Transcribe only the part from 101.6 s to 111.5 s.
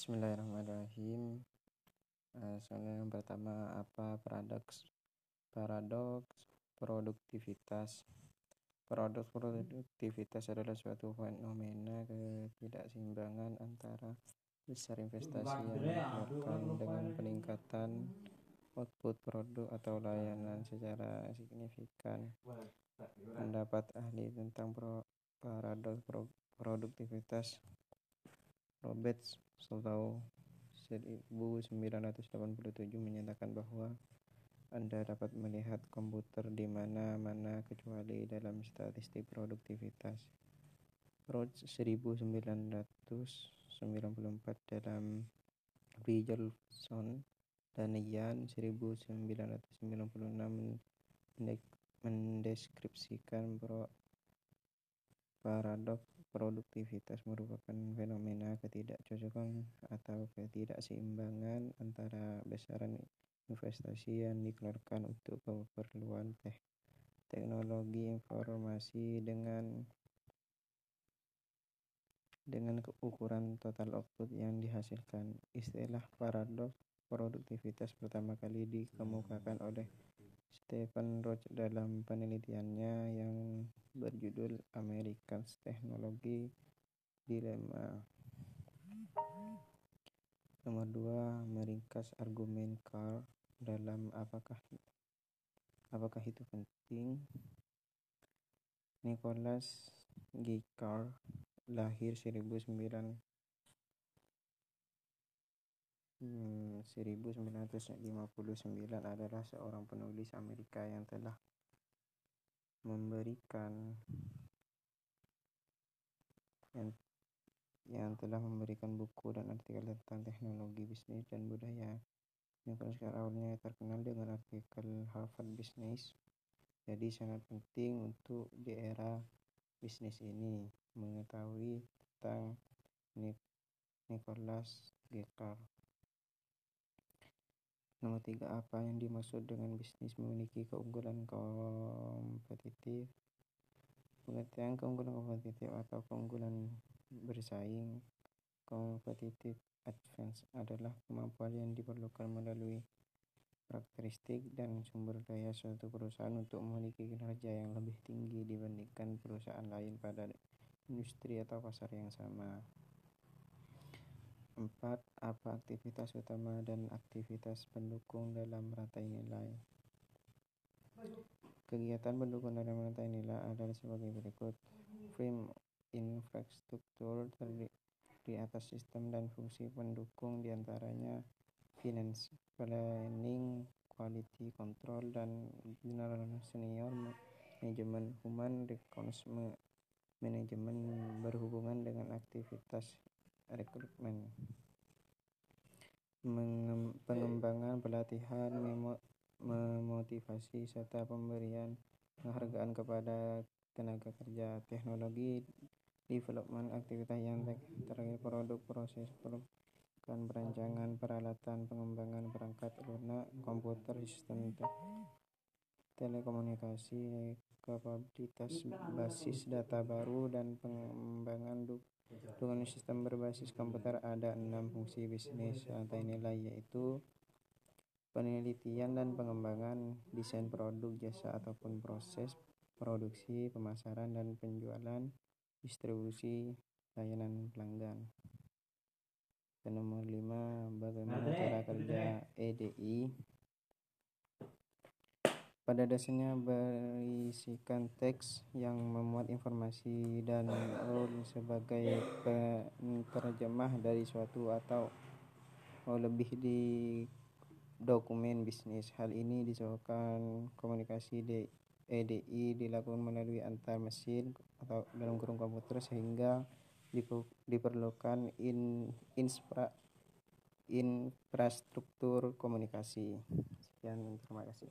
lahir 1900 Hmm, 1959 adalah seorang penulis Amerika yang telah